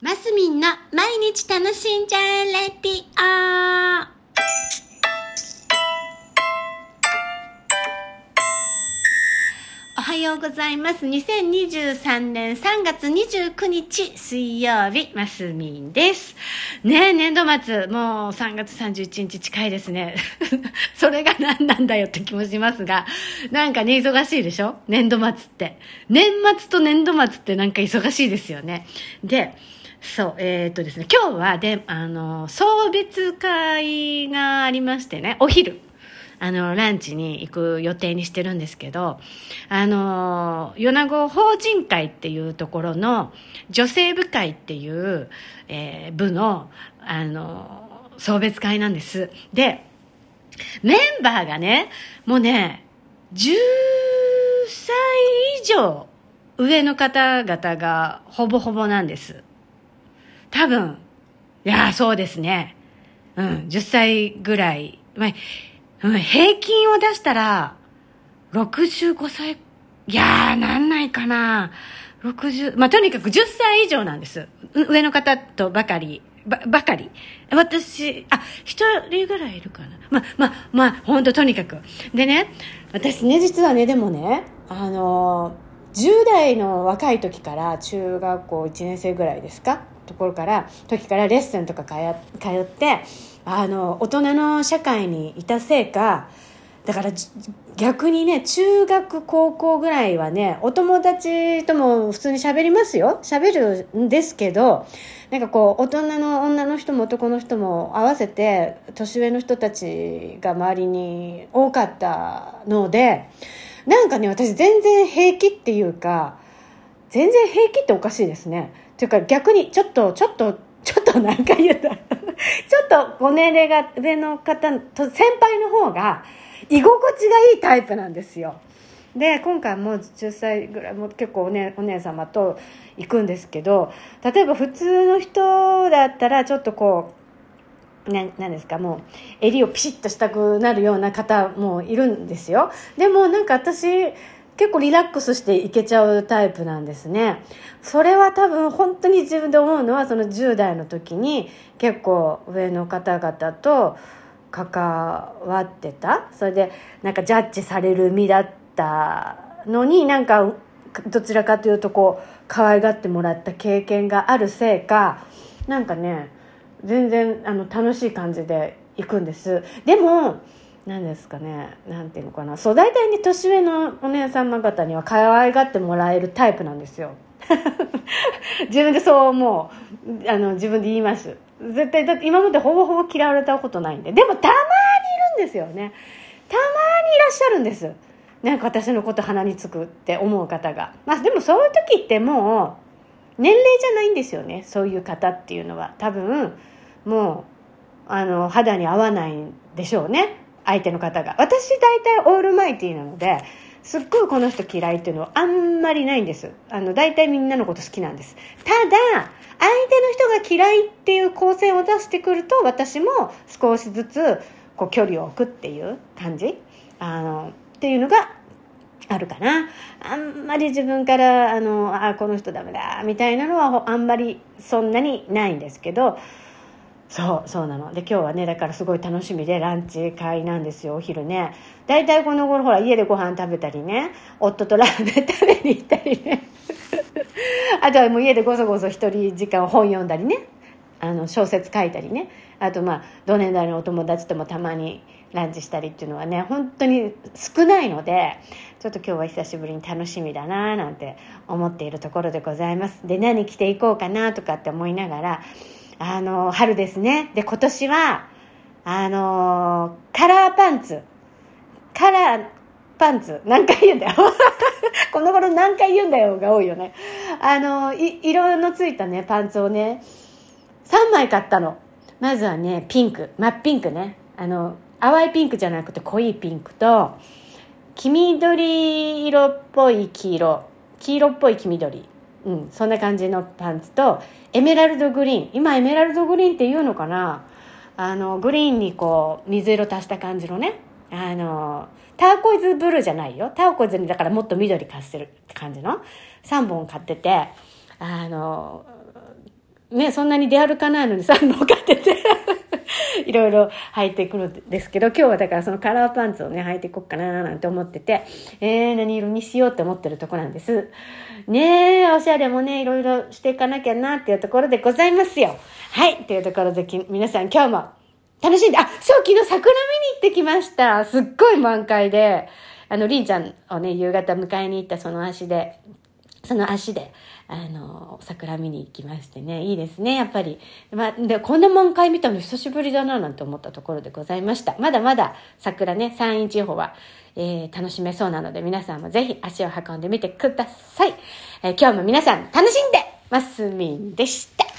[0.00, 4.08] マスミンの毎日楽しんじゃえレディオ
[9.98, 11.04] おはようございます。
[11.04, 16.36] 2023年3月29日水曜日、マスミンです。
[16.84, 20.14] ねえ、年度末、もう3月31日近いですね。
[20.94, 23.04] それが何なんだよって気もしますが、
[23.50, 24.76] なんかね、忙しいでしょ？
[24.86, 25.78] 年度末って。
[26.08, 28.86] 年末と年度末ってなんか忙しいですよね。
[29.24, 29.54] で、
[30.00, 35.80] そう、えーっとですね、今日はで、あの、送別会がありましてね、お昼。
[36.40, 39.18] あの、ランチに行く予定にしてるんですけど、
[39.68, 43.32] あの、米子法人会っていうところの
[43.70, 45.28] 女性部会っていう、
[45.66, 46.70] えー部の、
[47.00, 49.30] あの、送別会なんです。
[49.52, 49.84] で、
[50.82, 51.90] メンバーがね、
[52.24, 52.84] もうね、
[53.34, 53.54] 10
[54.68, 54.94] 歳
[55.60, 56.06] 以上
[56.56, 59.42] 上の方々がほぼほぼなんです。
[60.50, 60.98] 多分、
[61.64, 62.76] いや、そうですね。
[63.36, 64.98] うん、10歳ぐらい。
[65.16, 65.28] まあ、
[66.02, 67.76] うん平均を出したら、
[68.52, 71.70] 65歳、いやー、なんないかな。
[72.22, 74.48] 60、まあ、とにかく10歳以上なんです。
[74.74, 77.10] 上の方とばかり、ば、ばかり。
[77.50, 79.88] 私、あ、一人ぐらいいるかな。
[80.10, 81.76] まあ、まあ、まあ、ほんととにかく。
[82.14, 82.52] でね、
[82.92, 91.94] 私ね、実はね、でもね、あのー、10代の若い時から中学校1年生ぐらいですかところから時からレッスンとか通
[92.48, 93.04] って
[93.44, 96.28] あの大人の社会にいたせいか
[96.84, 97.10] だから
[97.76, 103.18] 逆にね中学高校ぐらいはねお友達とも普通に喋りますよ。
[103.22, 104.86] 喋るんですけど
[105.30, 113.28] なんかこう大人の女の人も男の人も合わせて年上の人たちが周りに多かったので
[113.86, 116.38] なんかね私全然平気っていうか
[117.10, 118.72] 全然平気っておかしいですね。
[118.96, 126.22] というか逆にちょっとちょっとちょっと何回言った ちょっとご年齢が上の方と先輩の方が
[126.68, 128.54] 居心地がいいタイプなんですよ。
[129.16, 132.58] で今回もう10歳ぐらいも結構お,、ね、お姉様と
[132.96, 133.90] 行くんですけど
[134.22, 137.14] 例えば普通の人だったらちょっとこ
[138.06, 139.00] うななんですかもう
[139.40, 142.70] 襟をピシッとしたくなるような方もいるんですよ。
[142.96, 144.12] でもなんか私
[144.58, 147.44] 結構リラックスしていけちゃうタイプなんですね。
[147.80, 151.48] それは多分本当に自分で思うのはその10代の時に
[151.78, 153.96] 結構上の方々と
[154.50, 154.82] 関
[155.46, 156.28] わってた。
[156.32, 160.52] それでなんかジャッジされる身だったのになんか
[161.06, 165.24] どちらかというとこう可愛がってもらった経験があるせいか
[165.68, 166.30] なんかね
[166.84, 169.62] 全然あの楽しい感じで行くんです。
[169.84, 170.40] でも
[170.88, 172.56] 何ですかねなんていうのかな。
[172.56, 177.10] そう大体ね年上のお姉様方には可愛がってもらえるタイプなんですよ。
[178.68, 179.70] 自分でそう思
[180.24, 180.28] う。
[180.30, 181.36] あの自分で言います。
[181.60, 184.12] 絶対だって今までほぼほぼ嫌われたことないんで。
[184.12, 184.60] でもたまに
[185.36, 185.92] いるんですよね。
[186.48, 187.92] たまにいらっしゃるんです。
[188.42, 190.94] なんか私のこと鼻につくって思う方が。
[191.04, 192.78] まあでもそういう時っても
[193.38, 194.62] う年齢じゃないんですよね。
[194.66, 195.92] そういう方っていうのは。
[195.98, 196.54] 多分
[197.04, 197.44] も
[198.08, 200.47] うあの肌に合わないんでしょうね。
[200.68, 201.34] 相手の方が。
[201.38, 203.42] 私大体オールマイティーなので
[203.82, 206.50] すっごいこの人嫌いっていうのはあんまりないんです。
[206.68, 208.36] あの大体みんなのこと好きなんです。
[208.62, 214.40] ただ相手の人が嫌いっていう光線を出してくると私も少しずつ
[214.76, 216.58] こう距離を置くっていう感じ？
[216.98, 218.30] あのっていうのが
[219.08, 219.70] あるかな。
[220.00, 226.18] あんまり自分からあのあこの人ダメだみたいなのはあんまりそんなにないんですけど
[227.08, 227.92] そうそうなの。
[227.94, 231.54] で今日はねだからすごい楽しみでランチ会なんですよお昼ね。
[231.86, 234.10] 大体この頃ほら家でご飯食べたりね。
[234.38, 236.42] 夫とラーメン食べに行ったりね。
[237.80, 240.36] あとはもう家でごそごそ一人時間本読んだりね。
[241.00, 242.28] あの小説書いたりね。
[242.58, 245.02] あとまあ同年代のお友達ともたまに
[245.32, 248.38] ランチしたりっていうのはね本当に少ないので
[248.80, 253.06] ちょっと今日は久しぶりに楽しみだななんて思っているところでございます。
[253.06, 255.40] で何着ていこうかなとかって思いながら
[255.98, 257.30] あの春ですね。
[257.34, 258.28] で今年は
[258.84, 261.00] あのカラーパンツ。
[261.94, 262.46] カラー
[262.98, 263.40] パンツ。
[263.44, 264.14] 何回言うんだよ。
[265.12, 266.92] この頃何回言うんだよが多いよね。
[267.40, 270.02] あのい色のついたねパンツをね。
[270.84, 271.76] 3枚買ったの。
[272.20, 273.30] まずはねピンク。
[273.36, 274.16] 真っピンクね。
[274.36, 277.16] あの淡いピンクじゃなくて濃いピンクと
[277.96, 280.62] 黄緑色っぽい黄色。
[281.00, 282.08] 黄色っぽい黄緑。
[282.44, 285.50] うんそんな感じのパンツとエメラルドグリーン。
[285.52, 287.44] 今エメラルドグリーンっていうのかな？
[287.96, 290.80] あのグリーンにこう水色足した感じのね。
[291.10, 293.52] あのターコイズブルーじゃないよ。
[293.54, 296.00] ターコイズにだからもっと緑足してるって感じの。
[296.44, 297.48] 3本買ってて
[297.98, 298.84] あの
[299.90, 302.16] ね、そんなに出歩かないのに3本買ってて。
[303.28, 308.24] いろいろ履いてくるんですけど、今日はだからそのカラーパンツをね、履いていこうかななんて思ってて、
[308.60, 310.88] えー、何色にしようって思ってるとこなんです。
[311.46, 315.56] ねえ、おしゃれもね、いろいろしていかなきゃなっていうところでございますよ。
[315.92, 317.84] はい、というところで皆さん今日も
[318.42, 319.72] 楽しんで、あ、そう、昨日桜見に行
[320.16, 321.04] ってきました。
[321.04, 322.48] すっごい満開で、
[322.88, 325.80] あの、りんちゃんをね、夕方迎えに行ったその足で、
[326.48, 327.12] その足で、
[327.46, 330.58] あの、桜見に行きましてね、いいですね、やっぱり。
[330.90, 334.74] まあ、で、こんな満開見たの久しぶりだな、なんて思ったところでございました。
[334.78, 336.94] まだまだ桜ね、山陰地方は、
[337.36, 341.14] えー、楽しめそうなので、皆さんもぜひ足を運んでみてください。
[341.62, 342.98] えー、今日も皆さん楽しんで
[343.28, 344.77] ますみんでした。